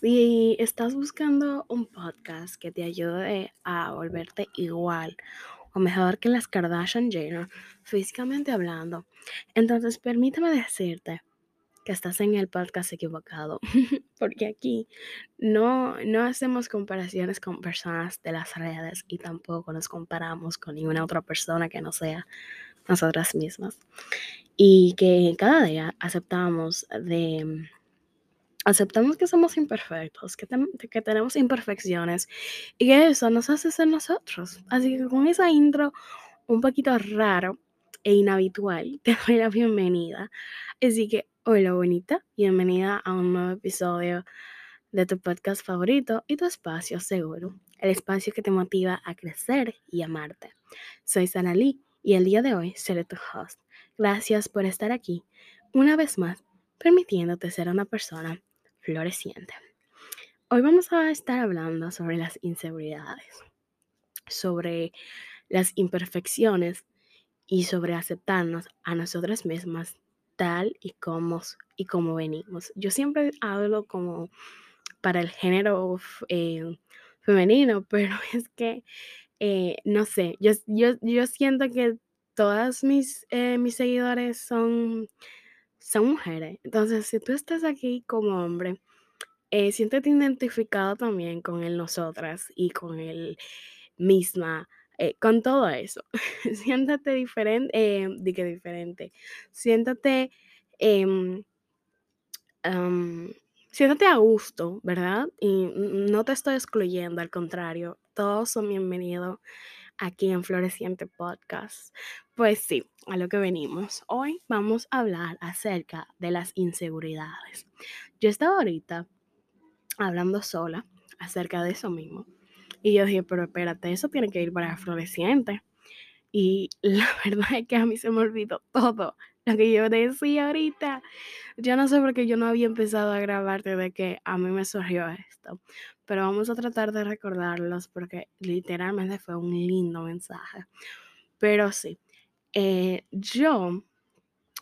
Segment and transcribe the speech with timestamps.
[0.00, 5.16] Si estás buscando un podcast que te ayude a volverte igual
[5.74, 7.48] o mejor que las Kardashian Jenner,
[7.82, 9.06] físicamente hablando,
[9.56, 11.22] entonces permíteme decirte
[11.84, 13.58] que estás en el podcast equivocado,
[14.20, 14.86] porque aquí
[15.36, 21.02] no, no hacemos comparaciones con personas de las redes y tampoco nos comparamos con ninguna
[21.02, 22.24] otra persona que no sea
[22.86, 23.80] nosotras mismas.
[24.56, 27.68] Y que cada día aceptamos de
[28.68, 30.46] aceptamos que somos imperfectos, que,
[30.90, 32.28] que, tenemos imperfecciones
[32.76, 34.60] y que eso nos hace ser nosotros.
[34.68, 35.94] Así que con esa intro
[36.46, 37.58] un poquito raro
[38.04, 40.30] e inhabitual, te doy la bienvenida.
[40.82, 44.26] Así que, hola bonita, bienvenida a un nuevo episodio
[44.92, 49.76] de tu podcast favorito y tu espacio seguro, el espacio que te motiva a crecer
[49.86, 50.52] y amarte.
[51.04, 53.58] Soy Sara Lee y el día de hoy seré tu host.
[53.96, 55.24] Gracias por estar aquí
[55.72, 56.44] una vez más,
[56.76, 58.42] permitiéndote ser una persona
[58.88, 59.52] floreciente.
[60.48, 63.44] Hoy vamos a estar hablando sobre las inseguridades,
[64.26, 64.92] sobre
[65.50, 66.86] las imperfecciones
[67.46, 69.98] y sobre aceptarnos a nosotras mismas
[70.36, 71.42] tal y como,
[71.76, 72.72] y como venimos.
[72.76, 74.30] Yo siempre hablo como
[75.02, 76.78] para el género eh,
[77.20, 78.84] femenino, pero es que,
[79.38, 81.98] eh, no sé, yo, yo, yo, siento que
[82.32, 85.10] todas mis, eh, mis seguidores son
[85.80, 86.58] son mujeres.
[86.64, 88.80] Entonces, si tú estás aquí como hombre,
[89.50, 93.38] eh, siéntete identificado también con el nosotras y con el
[93.96, 96.02] misma, eh, con todo eso.
[96.54, 99.12] siéntate diferente, eh, di que diferente.
[99.52, 100.30] Siéntate,
[100.78, 101.44] em,
[103.70, 105.28] siéntate a gusto, ¿verdad?
[105.40, 109.38] Y no te estoy excluyendo, al contrario, todos son bienvenidos
[109.98, 111.94] aquí en Floreciente Podcast.
[112.34, 114.02] Pues sí, a lo que venimos.
[114.06, 117.66] Hoy vamos a hablar acerca de las inseguridades.
[118.20, 119.06] Yo estaba ahorita
[119.98, 120.86] hablando sola
[121.18, 122.26] acerca de eso mismo.
[122.82, 125.62] Y yo dije, pero espérate, eso tiene que ir para Floreciente.
[126.30, 129.16] Y la verdad es que a mí se me olvidó todo
[129.48, 131.02] lo que yo decía ahorita.
[131.56, 134.50] Yo no sé por qué yo no había empezado a grabar desde que a mí
[134.50, 135.60] me surgió esto
[136.08, 140.64] pero vamos a tratar de recordarlos porque literalmente fue un lindo mensaje.
[141.36, 141.98] Pero sí,
[142.54, 143.84] eh, yo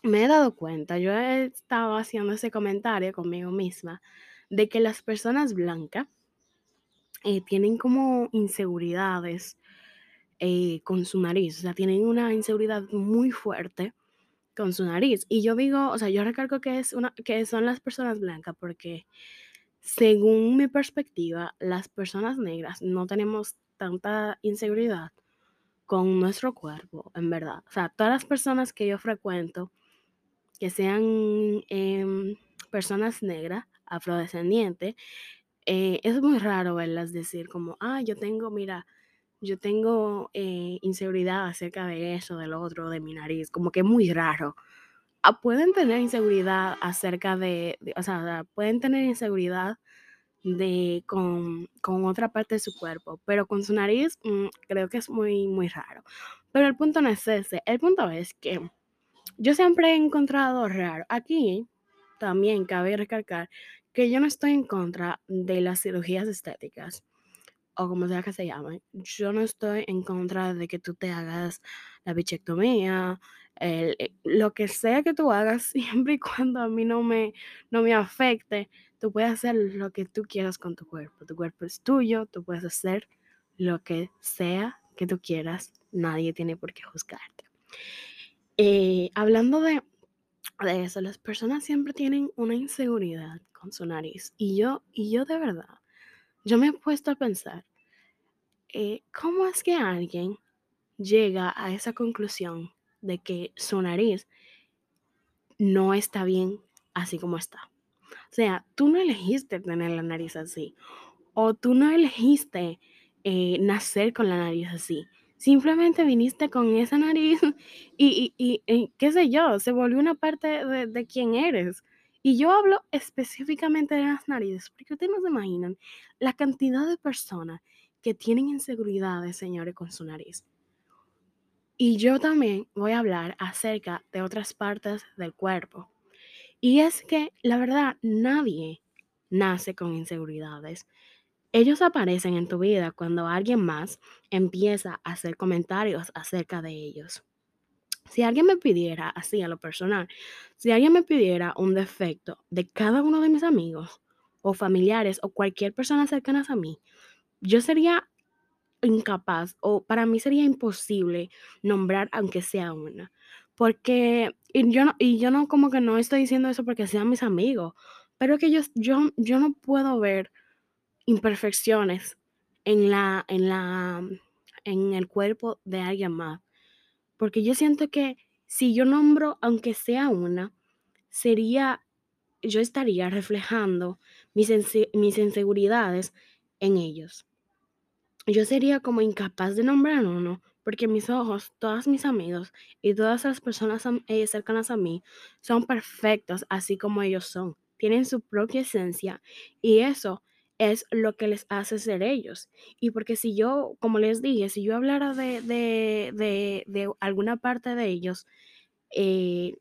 [0.03, 4.01] me he dado cuenta, yo he estado haciendo ese comentario conmigo misma
[4.49, 6.07] de que las personas blancas
[7.23, 9.57] eh, tienen como inseguridades
[10.39, 13.93] eh, con su nariz, o sea, tienen una inseguridad muy fuerte
[14.57, 15.25] con su nariz.
[15.29, 18.55] Y yo digo, o sea, yo recalco que, es una, que son las personas blancas
[18.59, 19.05] porque
[19.79, 25.11] según mi perspectiva, las personas negras no tenemos tanta inseguridad
[25.85, 27.59] con nuestro cuerpo, en verdad.
[27.69, 29.71] O sea, todas las personas que yo frecuento,
[30.59, 32.35] que sean em,
[32.71, 34.95] personas negras, afrodescendientes,
[35.65, 38.85] eh, es muy raro verlas decir como, ah, yo tengo, mira,
[39.41, 43.85] yo tengo eh, inseguridad acerca de eso, del otro, de mi nariz, como que es
[43.85, 44.55] muy raro.
[45.23, 49.77] Ah, pueden tener inseguridad acerca de, o sea, pueden tener inseguridad
[50.43, 55.09] de con, otra parte de su cuerpo, pero con su nariz mm, creo que es
[55.09, 56.03] muy, muy raro.
[56.51, 58.61] Pero el punto no es ese, el punto es que
[59.37, 61.05] yo siempre he encontrado raro.
[61.09, 61.67] Aquí
[62.19, 63.49] también cabe recalcar
[63.93, 67.03] que yo no estoy en contra de las cirugías estéticas
[67.77, 68.81] o como sea que se llamen.
[68.93, 71.61] Yo no estoy en contra de que tú te hagas
[72.05, 73.19] la bichectomía,
[73.59, 75.63] eh, lo que sea que tú hagas,
[76.03, 77.33] siempre y cuando a mí no me,
[77.71, 81.25] no me afecte, tú puedes hacer lo que tú quieras con tu cuerpo.
[81.25, 83.07] Tu cuerpo es tuyo, tú puedes hacer
[83.57, 87.45] lo que sea que tú quieras, nadie tiene por qué juzgarte.
[88.57, 89.83] Eh, hablando de,
[90.63, 94.33] de eso, las personas siempre tienen una inseguridad con su nariz.
[94.37, 95.79] Y yo, y yo de verdad,
[96.47, 97.65] yo me he puesto a pensar,
[98.73, 100.37] eh, ¿cómo es que alguien
[100.97, 102.71] llega a esa conclusión
[103.01, 104.27] de que su nariz
[105.57, 106.59] no está bien
[106.93, 107.69] así como está.
[108.03, 110.75] O sea, tú no elegiste tener la nariz así.
[111.33, 112.79] O tú no elegiste
[113.23, 115.05] eh, nacer con la nariz así.
[115.37, 117.39] Simplemente viniste con esa nariz
[117.97, 121.83] y, y, qué sé yo, se volvió una parte de, de quién eres.
[122.27, 125.77] Y yo hablo específicamente de las narices, porque ustedes no se imaginan
[126.19, 127.61] la cantidad de personas
[128.01, 130.43] que tienen inseguridades, señores, con su nariz.
[131.77, 135.89] Y yo también voy a hablar acerca de otras partes del cuerpo.
[136.59, 138.81] Y es que, la verdad, nadie
[139.29, 140.85] nace con inseguridades.
[141.53, 144.01] Ellos aparecen en tu vida cuando alguien más
[144.31, 147.23] empieza a hacer comentarios acerca de ellos.
[148.09, 150.07] Si alguien me pidiera, así a lo personal,
[150.57, 154.01] si alguien me pidiera un defecto de cada uno de mis amigos,
[154.41, 156.79] o familiares o cualquier persona cercana a mí,
[157.41, 158.09] yo sería
[158.81, 161.29] incapaz o para mí sería imposible
[161.63, 163.11] nombrar aunque sea una.
[163.55, 167.09] Porque y yo no y yo no como que no estoy diciendo eso porque sean
[167.09, 167.73] mis amigos,
[168.17, 170.31] pero que yo yo yo no puedo ver
[171.05, 172.17] imperfecciones
[172.65, 174.03] en la en la
[174.65, 176.41] en el cuerpo de alguien más,
[177.17, 180.53] porque yo siento que si yo nombro aunque sea una,
[181.09, 181.81] sería
[182.41, 183.99] yo estaría reflejando
[184.33, 184.51] mis
[184.93, 186.13] mis inseguridades
[186.59, 187.27] en ellos
[188.27, 193.23] yo sería como incapaz de nombrar uno, porque mis ojos, todos mis amigos y todas
[193.23, 195.01] las personas eh, cercanas a mí
[195.39, 197.55] son perfectos así como ellos son.
[197.77, 199.21] Tienen su propia esencia
[199.61, 200.23] y eso
[200.59, 202.49] es lo que les hace ser ellos.
[202.79, 207.37] Y porque si yo, como les dije, si yo hablara de, de, de, de alguna
[207.37, 208.25] parte de ellos,
[208.91, 209.55] eh,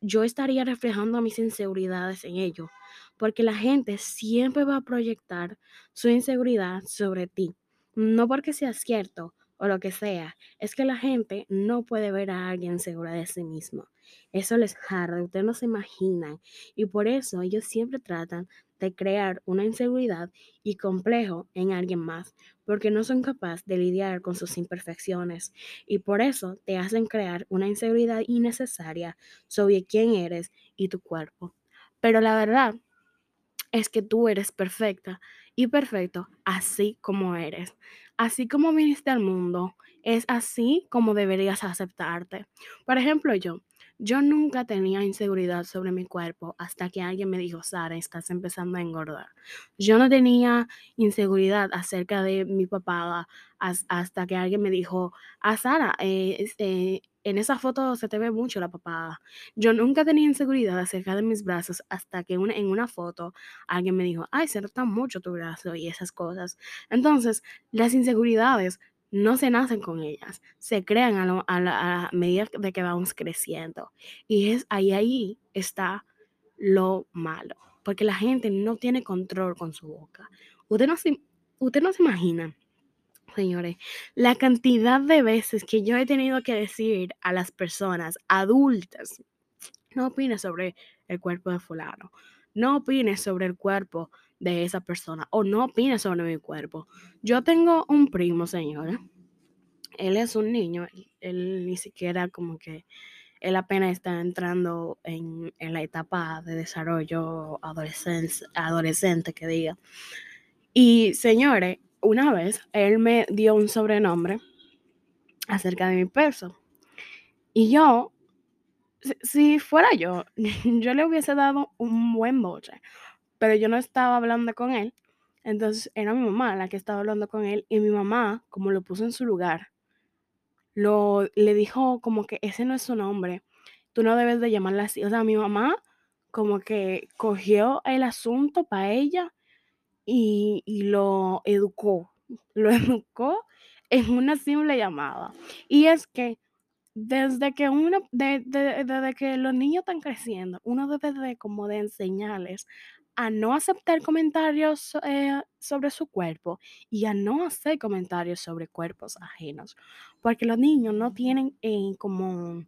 [0.00, 2.68] yo estaría reflejando mis inseguridades en ellos,
[3.16, 5.58] porque la gente siempre va a proyectar
[5.92, 7.54] su inseguridad sobre ti.
[7.94, 12.32] No porque sea cierto o lo que sea, es que la gente no puede ver
[12.32, 13.86] a alguien segura de sí mismo.
[14.32, 16.40] Eso les jarra, ustedes no se imaginan.
[16.74, 18.48] Y por eso ellos siempre tratan
[18.80, 20.30] de crear una inseguridad
[20.64, 25.52] y complejo en alguien más, porque no son capaces de lidiar con sus imperfecciones.
[25.86, 29.16] Y por eso te hacen crear una inseguridad innecesaria
[29.46, 31.54] sobre quién eres y tu cuerpo.
[32.00, 32.74] Pero la verdad
[33.72, 35.20] es que tú eres perfecta
[35.54, 37.74] y perfecto así como eres.
[38.16, 42.46] Así como viniste al mundo, es así como deberías aceptarte.
[42.86, 43.60] Por ejemplo, yo,
[43.98, 48.78] yo nunca tenía inseguridad sobre mi cuerpo hasta que alguien me dijo, Sara, estás empezando
[48.78, 49.28] a engordar.
[49.78, 53.26] Yo no tenía inseguridad acerca de mi papá
[53.58, 58.30] hasta que alguien me dijo, ah, Sara, eh, este, en esa foto se te ve
[58.30, 59.20] mucho la papada.
[59.54, 63.34] Yo nunca tenía inseguridad acerca de mis brazos hasta que en una foto
[63.66, 66.58] alguien me dijo, ay, se nota mucho tu brazo y esas cosas.
[66.90, 68.80] Entonces, las inseguridades
[69.10, 71.16] no se nacen con ellas, se crean
[71.46, 73.92] a, la, medida de que vamos creciendo.
[74.26, 76.06] Y es ahí, ahí está
[76.56, 80.30] lo malo, porque la gente no tiene control con su boca.
[80.68, 81.20] Usted no se,
[81.58, 82.56] usted no se imagina
[83.34, 83.76] señores,
[84.14, 89.22] la cantidad de veces que yo he tenido que decir a las personas adultas,
[89.94, 90.74] no opines sobre
[91.08, 92.12] el cuerpo de fulano,
[92.54, 96.88] no opines sobre el cuerpo de esa persona o no opines sobre mi cuerpo.
[97.22, 98.98] Yo tengo un primo, señora.
[99.98, 100.86] Él es un niño,
[101.20, 102.86] él, ni siquiera como que,
[103.40, 109.78] él apenas está entrando en, en la etapa de desarrollo adolescente, que diga.
[110.72, 114.40] Y señores, una vez él me dio un sobrenombre
[115.48, 116.58] acerca de mi peso.
[117.54, 118.12] Y yo,
[119.22, 120.24] si, fuera yo,
[120.64, 122.80] yo le hubiese dado un buen boche,
[123.38, 124.94] pero yo no estaba hablando con él.
[125.44, 128.82] Entonces era mi mamá la que estaba hablando con él y mi mamá, como lo
[128.82, 129.68] puso en su lugar,
[130.74, 133.42] lo, le dijo como que ese no es su nombre,
[133.92, 135.04] tú no debes de llamarla así.
[135.04, 135.76] O sea, mi mamá
[136.30, 139.34] como que cogió el asunto para ella
[140.04, 142.12] y, lo educó,
[142.54, 142.70] lo
[143.02, 143.44] educó
[143.90, 145.32] en una simple llamada.
[145.68, 146.38] Y es que
[146.94, 152.66] desde que uno, desde que los niños están creciendo, uno debe de como de enseñarles
[153.16, 159.16] a no aceptar comentarios eh, sobre su cuerpo y a no hacer comentarios sobre cuerpos
[159.20, 159.76] ajenos,
[160.20, 162.64] porque los niños no tienen eh, como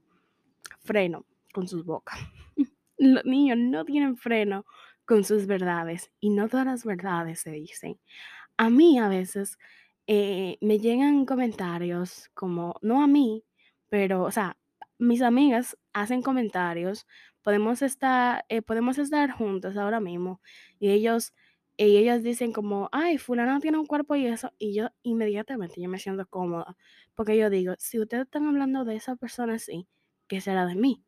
[0.81, 2.19] freno con sus bocas.
[2.99, 4.65] los niños no tienen freno
[5.07, 8.01] con sus verdades y no todas las verdades se dicen.
[8.57, 9.59] A mí a veces
[10.07, 13.45] eh, me llegan comentarios como, no a mí,
[13.89, 14.57] pero, o sea,
[14.99, 17.07] mis amigas hacen comentarios,
[17.43, 20.41] podemos estar, eh, podemos estar juntos ahora mismo
[20.79, 21.33] y ellos,
[21.77, 25.89] y ellas dicen como, ay, fulano tiene un cuerpo y eso, y yo inmediatamente yo
[25.89, 26.77] me siento cómoda,
[27.15, 29.89] porque yo digo, si ustedes están hablando de esa persona así,
[30.29, 31.05] ¿qué será de mí?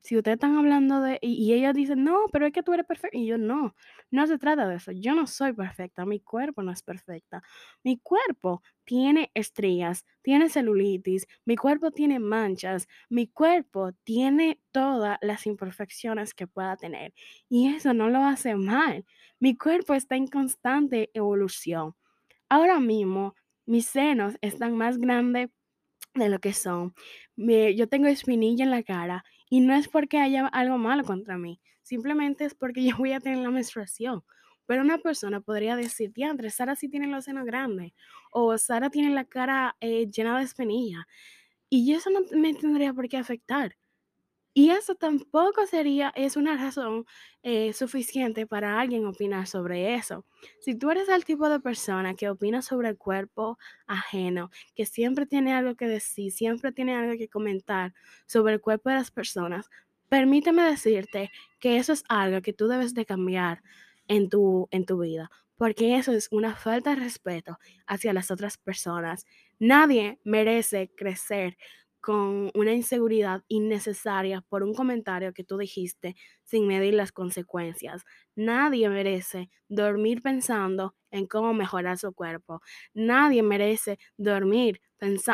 [0.00, 2.86] Si ustedes están hablando de, y, y ellos dicen, no, pero es que tú eres
[2.86, 3.16] perfecta.
[3.18, 3.74] Y yo, no,
[4.10, 4.92] no se trata de eso.
[4.92, 6.06] Yo no soy perfecta.
[6.06, 7.42] Mi cuerpo no es perfecta.
[7.84, 15.46] Mi cuerpo tiene estrías, tiene celulitis, mi cuerpo tiene manchas, mi cuerpo tiene todas las
[15.46, 17.12] imperfecciones que pueda tener.
[17.48, 19.04] Y eso no lo hace mal.
[19.40, 21.94] Mi cuerpo está en constante evolución.
[22.48, 23.34] Ahora mismo,
[23.66, 25.50] mis senos están más grandes
[26.14, 26.94] de lo que son.
[27.36, 31.60] yo tengo espinilla en la cara y no es porque haya algo malo contra mí,
[31.82, 34.22] simplemente es porque yo voy a tener la menstruación.
[34.66, 37.92] Pero una persona podría decir, diantre, Sara sí tiene los senos grandes
[38.30, 41.06] o Sara tiene la cara eh, llena de espinilla.
[41.70, 43.76] Y eso no me tendría por qué afectar.
[44.58, 47.06] Y eso tampoco sería, es una razón
[47.44, 50.24] eh, suficiente para alguien opinar sobre eso.
[50.58, 55.26] Si tú eres el tipo de persona que opina sobre el cuerpo ajeno, que siempre
[55.26, 57.94] tiene algo que decir, siempre tiene algo que comentar
[58.26, 59.70] sobre el cuerpo de las personas,
[60.08, 63.62] permíteme decirte que eso es algo que tú debes de cambiar
[64.08, 68.58] en tu, en tu vida, porque eso es una falta de respeto hacia las otras
[68.58, 69.24] personas.
[69.60, 71.56] Nadie merece crecer
[72.08, 78.02] con una inseguridad innecesaria por un comentario que tú dijiste sin medir las consecuencias.
[78.34, 82.62] Nadie merece dormir pensando en cómo mejorar su cuerpo.
[82.94, 84.80] Nadie merece dormir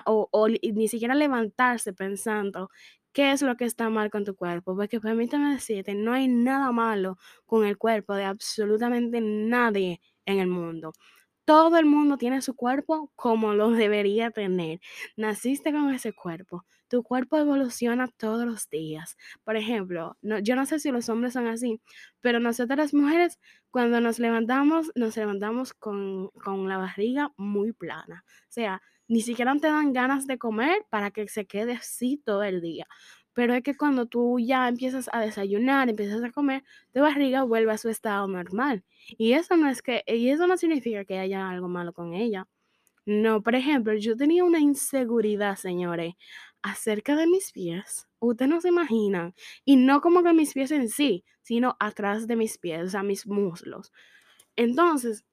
[0.04, 2.71] o, o ni siquiera levantarse pensando
[3.12, 4.75] qué es lo que está mal con tu cuerpo.
[4.75, 10.49] Porque permítame decirte, no hay nada malo con el cuerpo de absolutamente nadie en el
[10.49, 10.93] mundo.
[11.44, 14.80] Todo el mundo tiene su cuerpo como lo debería tener.
[15.16, 16.64] Naciste con ese cuerpo.
[16.88, 19.16] Tu cuerpo evoluciona todos los días.
[19.44, 21.80] Por ejemplo, yo no sé si los hombres son así,
[22.20, 23.38] pero nosotras las mujeres,
[23.70, 28.24] cuando nos levantamos, nos levantamos con, con la barriga muy plana.
[28.26, 32.42] O sea, ni siquiera te dan ganas de comer para que se quede así todo
[32.42, 32.86] el día.
[33.34, 37.72] Pero es que cuando tú ya empiezas a desayunar, empiezas a comer, tu barriga vuelve
[37.72, 38.84] a su estado normal.
[39.18, 42.46] Y eso no es que, y eso no significa que haya algo malo con ella.
[43.06, 46.14] No, por ejemplo, yo tenía una inseguridad, señores,
[46.62, 48.08] acerca de mis pies.
[48.20, 49.34] Ustedes no se imaginan.
[49.64, 53.02] Y no como que mis pies en sí, sino atrás de mis pies, o sea,
[53.02, 53.92] mis muslos.
[54.56, 55.24] Entonces,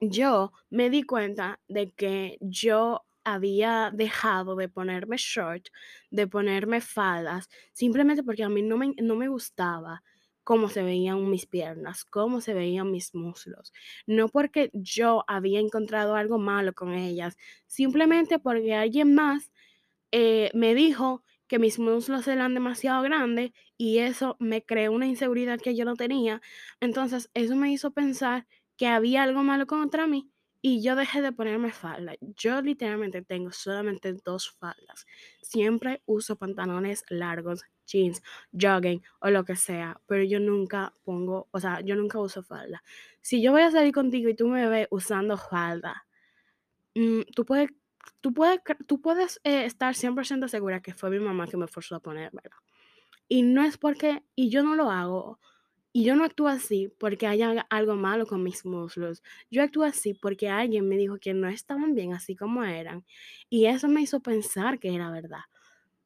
[0.00, 5.68] yo me di cuenta de que yo había dejado de ponerme short,
[6.10, 10.02] de ponerme faldas, simplemente porque a mí no me, no me gustaba
[10.44, 13.72] cómo se veían mis piernas, cómo se veían mis muslos.
[14.06, 19.50] No porque yo había encontrado algo malo con ellas, simplemente porque alguien más
[20.12, 25.60] eh, me dijo que mis muslos eran demasiado grandes y eso me creó una inseguridad
[25.60, 26.40] que yo no tenía.
[26.80, 30.30] Entonces eso me hizo pensar que había algo malo contra mí
[30.66, 32.14] y yo dejé de ponerme falda.
[32.22, 35.04] Yo literalmente tengo solamente dos faldas.
[35.42, 41.60] Siempre uso pantalones largos, jeans, jogging o lo que sea, pero yo nunca pongo, o
[41.60, 42.82] sea, yo nunca uso falda.
[43.20, 46.06] Si yo voy a salir contigo y tú me ves usando falda,
[46.94, 47.68] mm, tú puedes,
[48.22, 51.96] tú puedes, tú puedes eh, estar 100% segura que fue mi mamá que me forzó
[51.96, 52.56] a ponérmela.
[53.28, 55.38] Y no es porque, y yo no lo hago
[55.96, 59.22] y yo no actúo así porque haya algo malo con mis muslos.
[59.48, 63.06] Yo actúo así porque alguien me dijo que no estaban bien así como eran.
[63.48, 65.42] Y eso me hizo pensar que era verdad.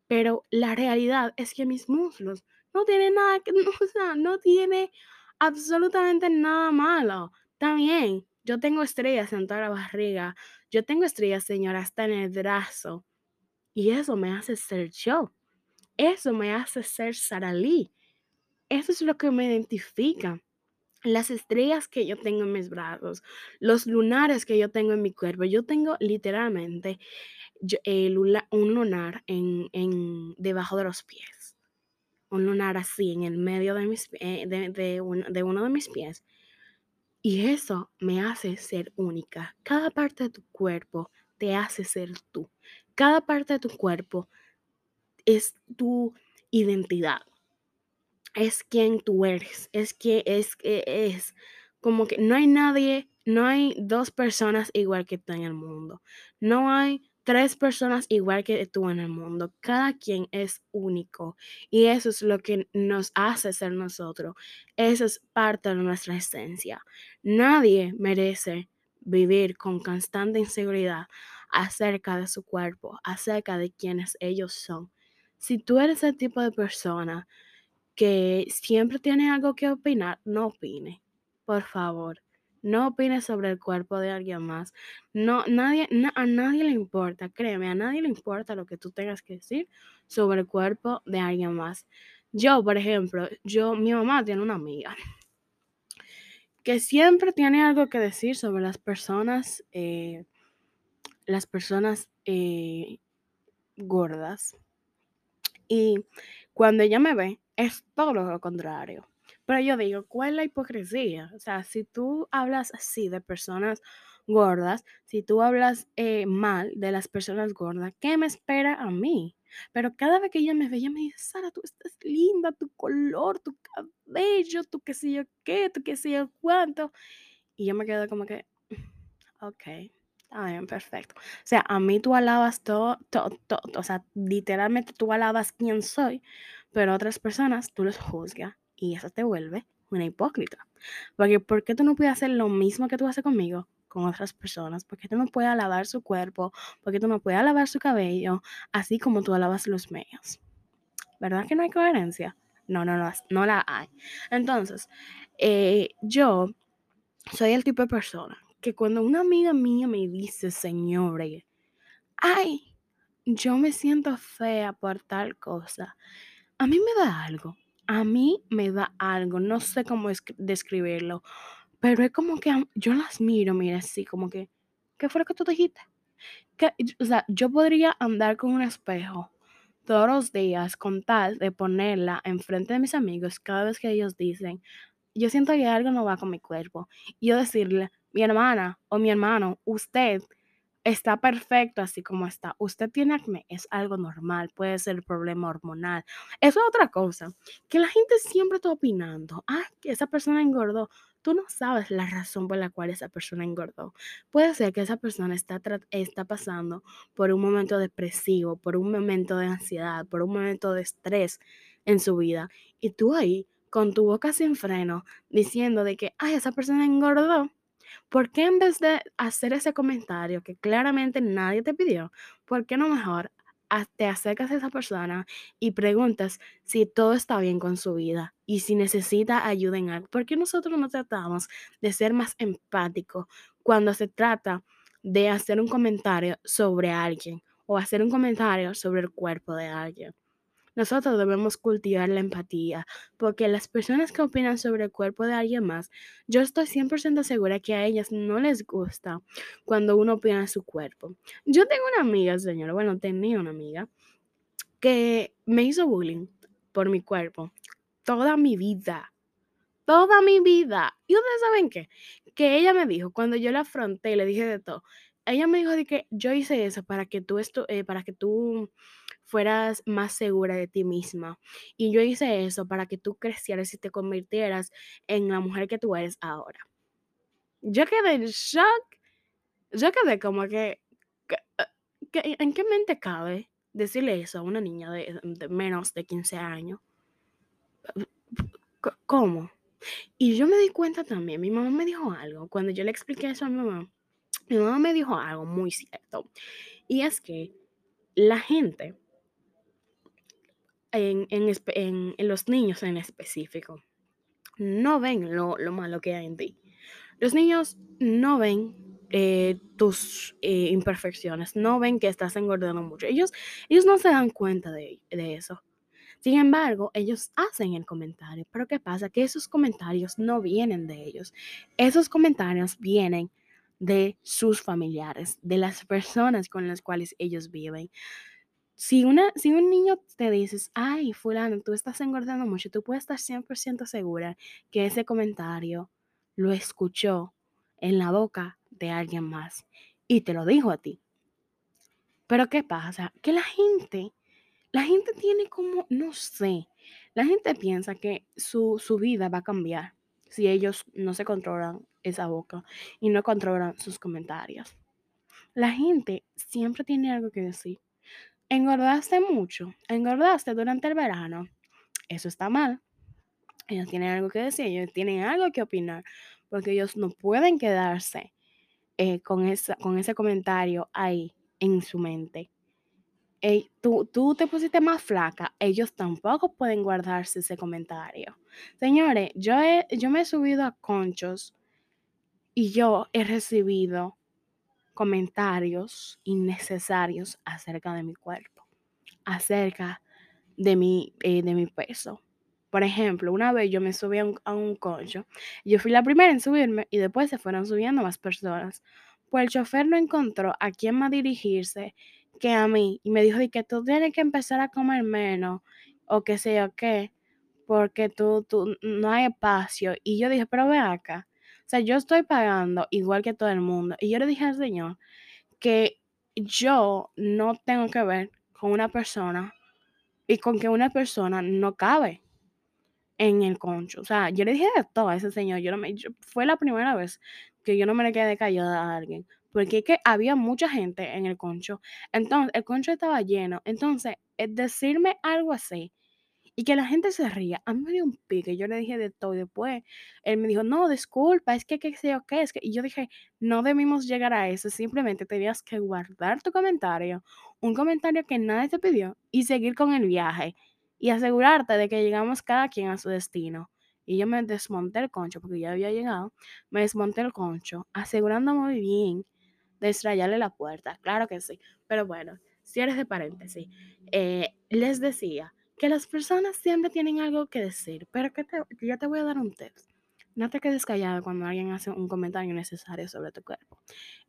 [0.06, 3.52] Pero la realidad es que mis muslos no tienen nada que,
[3.82, 4.92] o sea, no tiene
[5.38, 7.32] absolutamente nada malo.
[7.56, 10.36] También, yo tengo estrellas en toda la barriga.
[10.70, 13.06] Yo tengo estrellas, señora, hasta en el brazo.
[13.72, 15.32] Y eso me hace ser yo.
[15.96, 17.90] Eso me hace ser Sara Lee.
[18.68, 20.42] Eso es lo que me identifica.
[21.04, 23.22] Las estrellas que yo tengo en mis brazos,
[23.60, 25.44] los lunares que yo tengo en mi cuerpo.
[25.44, 26.98] Yo tengo literalmente
[28.50, 31.56] un lunar en, debajo de los pies.
[32.30, 36.24] Un lunar así en el medio de, mis, eh, de, de uno de mis pies.
[37.22, 39.56] Y eso me hace ser única.
[39.62, 42.50] Cada parte de tu cuerpo te hace ser tú.
[42.94, 44.28] Cada parte de tu cuerpo
[45.24, 46.12] es tu
[46.50, 47.22] identidad
[48.34, 51.34] es quien tú eres, es que es, es
[51.80, 56.02] como que no hay nadie, no hay dos personas igual que tú en el mundo,
[56.40, 61.36] no hay tres personas igual que tú en el mundo, cada quien es único
[61.70, 64.34] y eso es lo que nos hace ser nosotros,
[64.76, 66.82] eso es parte de nuestra esencia.
[67.22, 68.70] Nadie merece
[69.00, 71.06] vivir con constante inseguridad
[71.50, 74.90] acerca de su cuerpo, acerca de quienes ellos son.
[75.36, 77.28] Si tú eres el tipo de persona
[77.98, 81.02] que siempre tiene algo que opinar, no opine,
[81.44, 82.22] por favor.
[82.62, 84.72] No opine sobre el cuerpo de alguien más.
[85.12, 89.20] No, nadie, a nadie le importa, créeme, a nadie le importa lo que tú tengas
[89.20, 89.68] que decir
[90.06, 91.88] sobre el cuerpo de alguien más.
[92.30, 94.96] Yo, por ejemplo, yo, mi mamá tiene una amiga
[96.62, 100.24] que siempre tiene algo que decir sobre las personas, eh,
[101.26, 102.98] las personas eh,
[103.76, 104.56] gordas.
[105.66, 106.04] Y
[106.54, 109.08] cuando ella me ve, es todo lo contrario.
[109.44, 111.30] Pero yo digo, ¿cuál es la hipocresía?
[111.34, 113.82] O sea, si tú hablas así de personas
[114.26, 119.36] gordas, si tú hablas eh, mal de las personas gordas, ¿qué me espera a mí?
[119.72, 122.68] Pero cada vez que ella me ve, ella me dice, Sara, tú estás linda, tu
[122.76, 126.92] color, tu cabello, tu qué sé yo qué, tu qué sé yo cuánto.
[127.56, 128.46] Y yo me quedo como que,
[129.40, 129.90] ok,
[130.28, 131.14] está bien, perfecto.
[131.18, 135.82] O sea, a mí tú alabas todo, todo, todo, o sea, literalmente tú alabas quién
[135.82, 136.22] soy,
[136.70, 140.66] pero otras personas tú los juzgas y eso te vuelve una hipócrita.
[141.16, 143.68] Porque ¿por qué tú no puedes hacer lo mismo que tú haces conmigo?
[143.88, 147.20] con otras personas, ¿Por qué tú no puedes alabar su cuerpo, ¿Por qué tú no
[147.20, 150.40] puedes alabar su cabello, así como tú alabas los míos.
[151.18, 152.36] ¿Verdad que no hay coherencia?
[152.66, 153.88] No, no, no, no la hay.
[154.30, 154.90] Entonces,
[155.38, 156.50] eh, yo
[157.32, 161.44] soy el tipo de persona que cuando una amiga mía me dice, señores,
[162.16, 162.74] ay,
[163.24, 165.96] yo me siento fea por tal cosa,
[166.58, 167.56] a mí me da algo.
[167.90, 171.22] A mí me da algo, no sé cómo describirlo,
[171.80, 174.50] pero es como que yo las miro, mira, así como que,
[174.98, 175.80] ¿qué fue lo que tú dijiste?
[176.58, 179.30] Que, o sea, yo podría andar con un espejo
[179.86, 184.18] todos los días con tal de ponerla enfrente de mis amigos cada vez que ellos
[184.18, 184.62] dicen,
[185.14, 186.90] yo siento que algo no va con mi cuerpo.
[187.20, 190.22] Y yo decirle, mi hermana o mi hermano, usted
[190.84, 192.54] está perfecto así como está.
[192.58, 196.04] Usted tiene acné, es algo normal, puede ser problema hormonal.
[196.40, 197.32] Eso es otra cosa,
[197.68, 200.88] que la gente siempre está opinando, ah, que esa persona engordó.
[201.20, 203.92] Tú no sabes la razón por la cual esa persona engordó.
[204.30, 205.60] Puede ser que esa persona está,
[205.90, 210.82] está pasando por un momento depresivo, por un momento de ansiedad, por un momento de
[210.82, 211.40] estrés
[211.84, 212.48] en su vida.
[212.80, 217.50] Y tú ahí, con tu boca sin freno, diciendo de que, ay, esa persona engordó
[218.08, 222.12] ¿Por qué en vez de hacer ese comentario que claramente nadie te pidió,
[222.44, 223.30] por qué no mejor
[223.96, 225.26] te acercas a esa persona
[225.60, 230.08] y preguntas si todo está bien con su vida y si necesita ayuda en algo?
[230.08, 231.48] ¿Por qué nosotros no tratamos
[231.80, 233.26] de ser más empáticos
[233.62, 234.62] cuando se trata
[235.02, 240.14] de hacer un comentario sobre alguien o hacer un comentario sobre el cuerpo de alguien?
[240.78, 245.64] Nosotros debemos cultivar la empatía, porque las personas que opinan sobre el cuerpo de alguien
[245.64, 245.90] más,
[246.28, 249.20] yo estoy 100% segura que a ellas no les gusta
[249.64, 251.16] cuando uno opina su cuerpo.
[251.44, 253.88] Yo tengo una amiga, señora, bueno, tenía una amiga
[254.78, 256.28] que me hizo bullying
[256.70, 257.50] por mi cuerpo
[258.04, 259.12] toda mi vida.
[259.84, 260.96] Toda mi vida.
[261.08, 261.88] ¿Y ustedes saben qué?
[262.36, 264.84] Que ella me dijo, cuando yo la afronté, le dije de todo,
[265.26, 268.12] ella me dijo de que yo hice eso para que tú, esto, eh, para que
[268.12, 268.70] tú
[269.28, 271.38] fueras más segura de ti misma.
[271.76, 274.72] Y yo hice eso para que tú crecieras y te convirtieras
[275.06, 276.60] en la mujer que tú eres ahora.
[277.60, 278.84] Yo quedé en shock.
[279.72, 280.80] Yo quedé como que,
[281.28, 286.80] eh, ¿en qué mente cabe decirle eso a una niña de, menos de 15 años?
[289.04, 289.50] ¿Cómo?
[290.16, 293.28] Y yo me di cuenta también, mi mamá me dijo algo, cuando yo le expliqué
[293.28, 293.88] eso a mi mamá,
[294.48, 296.30] mi mamá me dijo algo muy cierto.
[296.88, 297.52] Y es que
[298.14, 298.96] la gente
[300.92, 301.26] en,
[302.18, 303.82] los niños en específico,
[304.56, 306.56] no ven lo, malo que hay en ti.
[307.18, 308.74] Los niños no ven
[309.10, 313.06] eh, tus eh, imperfecciones, no ven que estás engordando mucho.
[313.06, 313.32] Ellos,
[313.68, 315.62] ellos no se dan cuenta de, de eso.
[316.20, 318.44] Sin embargo, ellos hacen el comentario.
[318.50, 319.08] Pero ¿qué pasa?
[319.08, 321.32] Que esos comentarios no vienen de ellos.
[321.76, 323.30] Esos comentarios vienen
[323.78, 327.90] de sus familiares, de las personas con las cuales ellos viven
[328.80, 333.02] si, una, si un niño te dices, ay, fulano, tú estás engordando mucho, tú puedes
[333.02, 334.36] estar 100% segura
[334.70, 335.90] que ese comentario
[336.36, 337.34] lo escuchó
[337.78, 339.66] en la boca de alguien más
[340.06, 341.00] y te lo dijo a ti.
[342.28, 343.12] Pero ¿qué pasa?
[343.20, 344.12] Que la gente,
[344.70, 346.68] la gente tiene como, no sé,
[347.14, 349.94] la gente piensa que su, su vida va a cambiar
[350.30, 352.62] si ellos no se controlan esa boca
[353.00, 354.76] y no controlan sus comentarios.
[355.52, 357.80] La gente siempre tiene algo que decir
[358.48, 361.48] engordaste mucho, engordaste durante el verano,
[362.08, 362.82] eso está mal.
[363.68, 366.04] Ellos tienen algo que decir, ellos tienen algo que opinar,
[366.48, 368.32] porque ellos no pueden quedarse
[368.96, 372.50] eh, con, esa, con ese comentario ahí en su mente.
[373.80, 378.36] tú, tú te pusiste más flaca, ellos tampoco pueden guardarse ese comentario.
[378.80, 379.54] Señores, yo,
[379.90, 381.54] yo me he subido a conchos
[382.54, 384.17] y yo he recibido
[384.98, 388.66] comentarios innecesarios acerca de mi cuerpo,
[389.24, 390.02] acerca
[390.56, 392.20] de mi, eh, de mi peso.
[392.68, 395.24] Por ejemplo, una vez yo me subí a un, concho,
[395.64, 398.82] yo fui la primera en subirme y después se fueron subiendo más personas.
[399.30, 401.94] Pues el chofer no encontró a quién más dirigirse
[402.40, 405.60] que a mí y me dijo que tú tienes que empezar a comer menos
[406.06, 407.12] o qué sé yo qué,
[407.68, 409.94] porque tú, tú no hay espacio.
[410.02, 411.27] Y yo dije, pero ve acá,
[411.68, 413.96] sea, yo estoy pagando igual que todo el mundo.
[414.00, 414.98] Y yo le dije al Señor
[415.58, 416.00] que
[416.36, 419.54] yo no tengo que ver con una persona
[420.26, 422.22] y con que una persona no cabe
[423.18, 424.00] en el concho.
[424.00, 425.58] O sea, yo le dije de todo a ese señor.
[425.60, 427.20] Yo no me, fue la primera vez
[427.64, 429.26] que yo no me le quedé callada a alguien.
[429.52, 431.80] Porque es que había mucha gente en el concho.
[432.12, 433.62] Entonces, el concho estaba lleno.
[433.64, 435.92] Entonces, decirme algo así
[436.58, 437.62] y que la gente se ría.
[437.66, 439.84] A mí me dio un pique, yo le dije de todo y después
[440.24, 442.58] él me dijo, no, disculpa, es que qué sé yo qué, es que...
[442.60, 447.22] Y yo dije, no debimos llegar a eso, simplemente tenías que guardar tu comentario,
[447.60, 450.56] un comentario que nadie te pidió y seguir con el viaje
[450.98, 453.70] y asegurarte de que llegamos cada quien a su destino.
[454.04, 456.32] Y yo me desmonté el concho porque ya había llegado,
[456.70, 459.24] me desmonté el concho, asegurándome muy bien
[459.78, 463.68] de estrellarle la puerta, claro que sí, pero bueno, si eres de paréntesis,
[464.10, 468.58] eh, les decía que las personas siempre tienen algo que decir, pero que te,
[468.98, 469.72] te voy a dar un tip.
[470.34, 473.78] No te quedes callado cuando alguien hace un comentario necesario sobre tu cuerpo.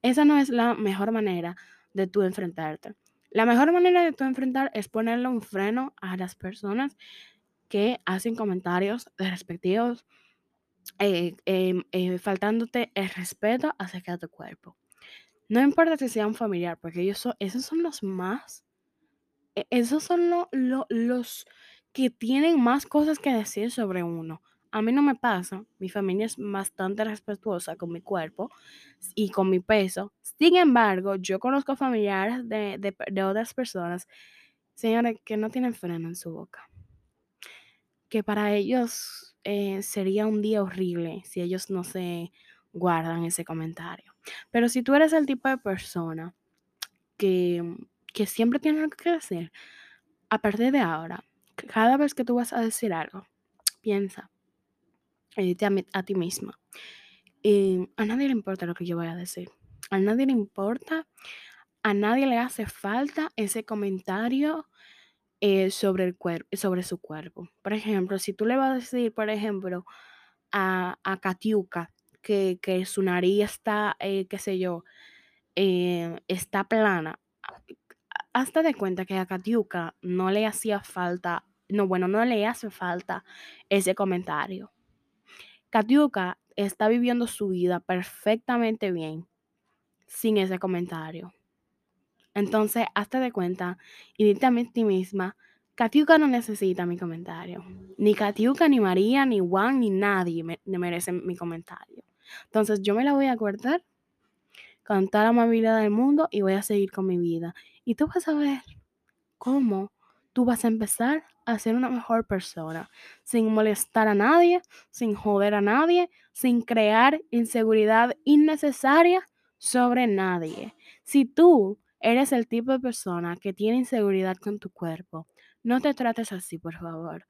[0.01, 1.55] Esa no es la mejor manera
[1.93, 2.95] de tú enfrentarte.
[3.31, 6.97] La mejor manera de tú enfrentar es ponerle un freno a las personas
[7.67, 10.05] que hacen comentarios respectivos,
[10.97, 14.75] eh, em, eh, faltándote el respeto acerca de tu cuerpo.
[15.47, 18.63] No importa si sea un familiar, porque ellos son, esos son los más
[19.69, 21.45] esos son los
[21.93, 24.41] que tienen más cosas que decir sobre uno.
[24.71, 28.51] A mí no me pasa, mi familia es bastante respetuosa con mi cuerpo
[29.15, 30.13] y con mi peso.
[30.21, 34.07] Sin embargo, yo conozco familiares de, otras personas,
[34.75, 36.69] señores, que no tienen freno en su boca.
[38.09, 42.31] Que para ellos eh, sería un día horrible si ellos no se
[42.71, 44.13] guardan ese comentario.
[44.51, 46.35] Pero si tú eres el tipo de persona
[47.17, 47.63] que
[48.13, 49.51] que siempre tiene algo que decir,
[50.29, 51.23] a partir de ahora,
[51.55, 53.27] cada vez que tú vas a decir algo,
[53.81, 54.29] piensa
[55.35, 55.55] eh,
[55.93, 56.59] a, ti misma.
[57.43, 59.49] Eh, a nadie le importa lo que yo voy a decir.
[59.89, 61.07] A nadie le importa,
[61.83, 64.67] a nadie le hace falta ese comentario
[65.41, 66.17] eh, sobre, el
[66.53, 67.49] sobre su cuerpo.
[67.61, 69.85] Por ejemplo, si tú le vas a decir, por ejemplo,
[70.51, 71.91] a, a Katiuka
[72.21, 74.83] que, que su nariz está, qué sé yo,
[75.55, 77.19] está plana,
[78.41, 82.69] hasta de cuenta que a Katiuka no le hacía falta, no, bueno, no le hace
[82.69, 83.23] falta
[83.69, 84.71] ese comentario.
[85.69, 89.27] Katiuka está viviendo su vida perfectamente bien
[90.07, 91.33] sin ese comentario.
[92.33, 93.77] Entonces, hasta de cuenta
[94.17, 95.35] y dite a ti misma,
[95.75, 97.63] Katiuka no necesita mi comentario.
[97.97, 102.03] Ni Katiuka, ni María, ni Juan, ni nadie me, merecen mi comentario.
[102.45, 103.83] Entonces, yo me la voy a guardar
[104.85, 107.53] con toda la amabilidad del mundo y voy a seguir con mi vida.
[107.89, 108.61] Y tú vas a ver
[109.39, 109.91] cómo
[110.31, 112.91] tú vas a empezar a ser una mejor persona,
[113.23, 120.75] sin molestar a nadie, sin joder a nadie, sin crear inseguridad innecesaria sobre nadie.
[121.03, 125.27] Si tú eres el tipo de persona que tiene inseguridad con tu cuerpo,
[125.63, 127.25] no te trates así, por favor.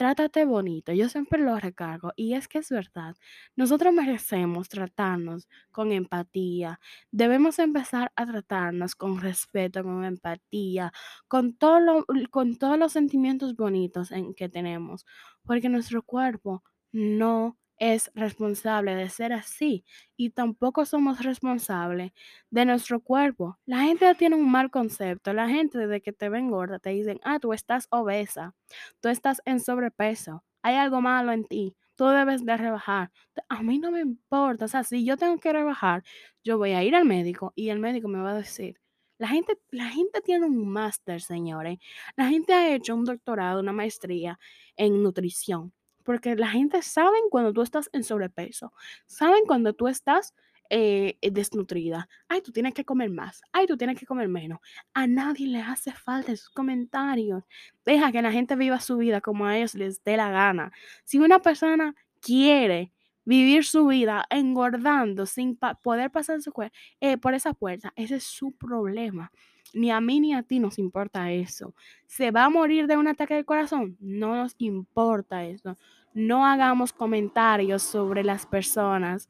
[0.00, 3.16] Trátate bonito, yo siempre lo recargo y es que es verdad,
[3.54, 10.90] nosotros merecemos tratarnos con empatía, debemos empezar a tratarnos con respeto, con empatía,
[11.28, 15.04] con, todo con todos los sentimientos bonitos en que tenemos,
[15.44, 19.84] porque nuestro cuerpo no es responsable de ser así
[20.16, 22.12] y tampoco somos responsables
[22.50, 23.58] de nuestro cuerpo.
[23.66, 25.32] La gente tiene un mal concepto.
[25.32, 28.54] La gente desde que te ven gorda te dicen, ah, tú estás obesa,
[29.00, 33.10] tú estás en sobrepeso, hay algo malo en ti, tú debes de rebajar.
[33.48, 36.04] A mí no me importa, o sea, si yo tengo que rebajar,
[36.44, 38.78] yo voy a ir al médico y el médico me va a decir,
[39.18, 41.78] la gente, la gente tiene un máster, señores.
[42.16, 44.38] La gente ha hecho un doctorado, una maestría
[44.76, 45.72] en nutrición
[46.04, 48.72] porque la gente sabe cuando tú estás en sobrepeso,
[49.06, 50.34] saben cuando tú estás
[50.72, 52.08] eh, eh, desnutrida.
[52.28, 53.42] Ay, tú tienes que comer más.
[53.50, 54.60] Ay, tú tienes que comer menos.
[54.94, 57.42] A nadie le hace falta esos comentarios.
[57.84, 60.70] Deja que la gente viva su vida como a ellos les dé la gana.
[61.04, 62.92] Si una persona quiere
[63.24, 66.52] vivir su vida engordando sin poder pasar su
[67.00, 69.32] eh, por esa puerta, ese es su problema.
[69.72, 71.74] Ni a mí ni a ti nos importa eso.
[72.06, 73.96] ¿Se va a morir de un ataque de corazón?
[74.00, 75.76] No nos importa eso.
[76.12, 79.28] No hagamos comentarios sobre las personas,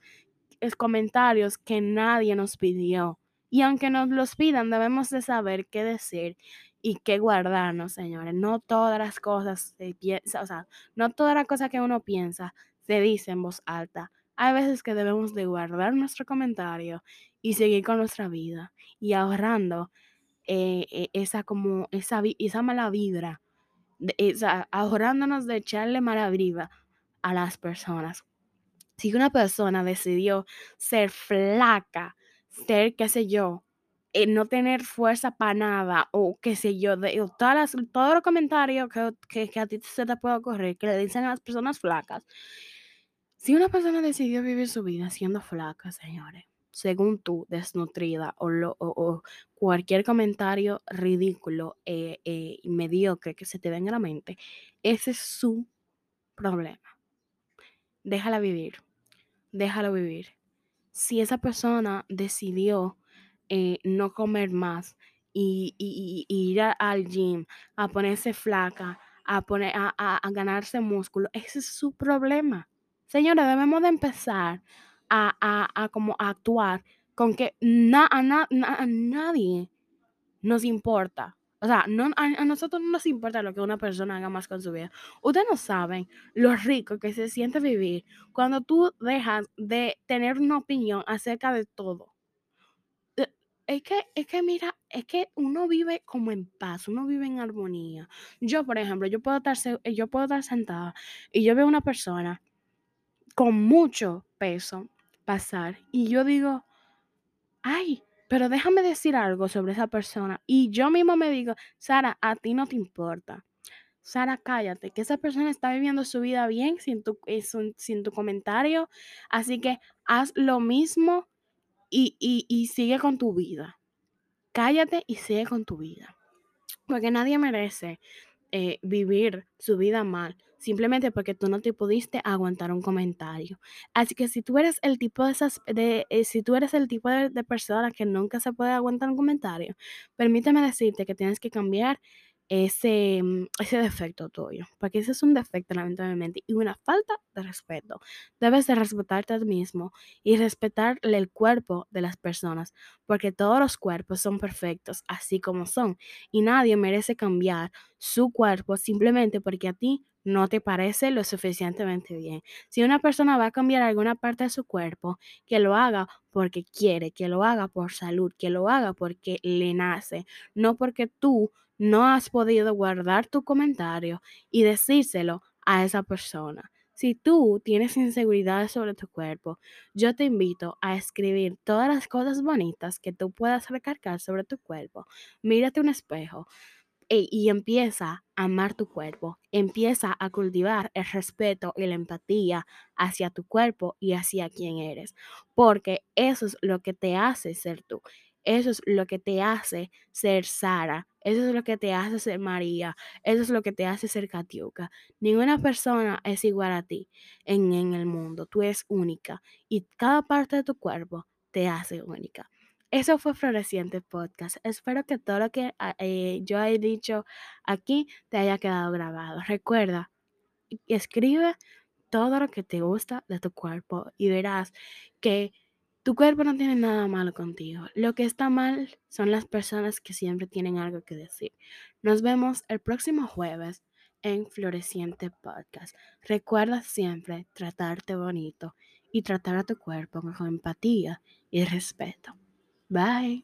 [0.61, 3.19] es comentarios que nadie nos pidió.
[3.51, 6.37] Y aunque nos los pidan, debemos de saber qué decir
[6.83, 8.35] y qué guardarnos, señores.
[8.35, 13.33] No todas las cosas se piensa, no todas las cosas que uno piensa se dice
[13.33, 14.13] en voz alta.
[14.37, 17.03] Hay veces que debemos de guardar nuestro comentario
[17.43, 19.91] y seguir con nuestra vida y ahorrando
[20.53, 23.41] eh, eh, esa como esa, esa mala vibra,
[24.19, 26.73] esa, ahorrándonos de echarle mala vibra
[27.23, 28.25] a las personas.
[28.97, 32.17] Si una persona decidió ser flaca,
[32.49, 33.63] ser, qué sé yo,
[34.13, 38.89] eh, no tener fuerza para nada, o qué sé yo, de, todas todos los comentarios
[38.89, 42.25] que, que, a ti se te puede ocurrir, que le dicen a las personas flacas.
[43.37, 48.77] Si una persona decidió vivir su vida siendo flaca, señores, según tú, desnutrida o, lo,
[48.79, 49.23] o,
[49.55, 54.39] cualquier comentario ridículo eh, eh, y mediocre que se te venga a la mente,
[54.83, 55.67] ese es su
[56.35, 56.81] problema.
[58.03, 58.77] Déjala vivir,
[59.53, 60.29] déjalo vivir.
[60.93, 62.97] Si esa persona decidió
[63.49, 64.97] eh, no comer más
[65.33, 65.75] y,
[66.29, 71.67] ir al gym, a ponerse flaca, a, poner, a, a, a ganarse músculo, ese es
[71.67, 72.69] su problema.
[73.07, 74.63] Señores, debemos de empezar
[75.11, 79.69] a, a, a como actuar con que na, a, na, a, nadie
[80.41, 81.37] nos importa.
[81.61, 84.49] O sea, no, a, a, nosotros no nos importa lo que una persona haga más
[84.49, 84.91] con su vida.
[85.21, 90.57] Ustedes no saben lo rico que se siente vivir cuando tú dejas de tener una
[90.57, 92.15] opinión acerca de todo.
[93.67, 97.39] Es que, es que, mira, es que uno vive como en paz, uno vive en
[97.39, 98.09] armonía.
[98.41, 100.93] Yo, por ejemplo, yo puedo estar, yo puedo estar sentada
[101.31, 102.43] y yo veo una persona
[103.37, 104.89] con mucho peso
[105.31, 106.65] pasar y yo digo,
[107.63, 110.43] ay, pero déjame decir algo sobre esa persona.
[110.45, 113.47] Y yo mismo me digo, Sara, a ti no te importa.
[114.01, 117.43] Sara, cállate, que esa persona está viviendo su vida bien sin tu, eh,
[117.77, 118.89] sin tu comentario.
[119.29, 121.29] Así que haz lo mismo
[121.91, 123.79] y, y, y sigue con tu vida.
[124.51, 126.17] Cállate y sigue con tu vida.
[126.87, 128.01] Porque nadie merece
[128.51, 133.59] eh, vivir su vida mal simplemente porque tú no te pudiste aguantar un comentario.
[133.95, 136.87] Así que si tú eres el tipo de esas, de, eh, si tú eres el
[136.89, 139.75] tipo de, de persona que nunca se puede aguantar un comentario,
[140.17, 142.01] permíteme decirte que tienes que cambiar
[142.51, 147.43] ese, mm, ese defecto tuyo, porque ese es un defecto lamentablemente y una falta de
[147.43, 148.01] respeto.
[148.41, 149.93] Debes de respetarte a ti mismo
[150.25, 152.75] y respetar el cuerpo de las personas,
[153.07, 155.97] porque todos los cuerpos son perfectos así como son
[156.33, 162.17] y nadie merece cambiar su cuerpo simplemente porque a ti no te parece lo suficientemente
[162.17, 162.43] bien.
[162.69, 166.65] Si una persona va a cambiar alguna parte de su cuerpo, que lo haga porque
[166.65, 171.53] quiere, que lo haga por salud, que lo haga porque le nace, no porque tú
[171.79, 176.71] no has podido guardar tu comentario y decírselo a esa persona.
[176.93, 179.59] Si tú tienes inseguridades sobre tu cuerpo,
[179.95, 184.59] yo te invito a escribir todas las cosas bonitas que tú puedas recargar sobre tu
[184.59, 185.07] cuerpo.
[185.43, 186.47] Mírate un espejo
[187.11, 193.31] y empieza a amar tu cuerpo, empieza a cultivar el respeto y la empatía hacia
[193.31, 195.15] tu cuerpo y hacia quien eres,
[195.55, 198.01] porque eso es lo que te hace ser tú.
[198.45, 201.07] Eso es lo que te hace ser Sara.
[201.23, 202.97] Eso es lo que te hace ser María.
[203.23, 204.91] Eso es lo que te hace ser Katiuka.
[205.21, 207.11] Ninguna persona es igual a ti
[207.45, 208.47] en, en el mundo.
[208.47, 212.51] Tú eres única y cada parte de tu cuerpo te hace única.
[212.93, 214.57] Eso fue Floreciente Podcast.
[214.65, 217.25] Espero que todo lo que ah, eh, yo he dicho
[217.65, 219.41] aquí te haya quedado grabado.
[219.47, 220.11] Recuerda,
[220.89, 221.55] escribe
[222.11, 224.73] todo lo que te gusta de tu cuerpo y verás
[225.21, 225.53] que
[226.03, 227.87] tu cuerpo no tiene nada malo contigo.
[227.95, 231.53] Lo que está mal son las personas que siempre tienen algo que decir.
[232.03, 233.85] Nos vemos el próximo jueves
[234.23, 235.95] en Floreciente Podcast.
[236.23, 238.75] Recuerda siempre tratarte bonito
[239.13, 242.35] y tratar a tu cuerpo con empatía y respeto.
[242.91, 243.43] Bye.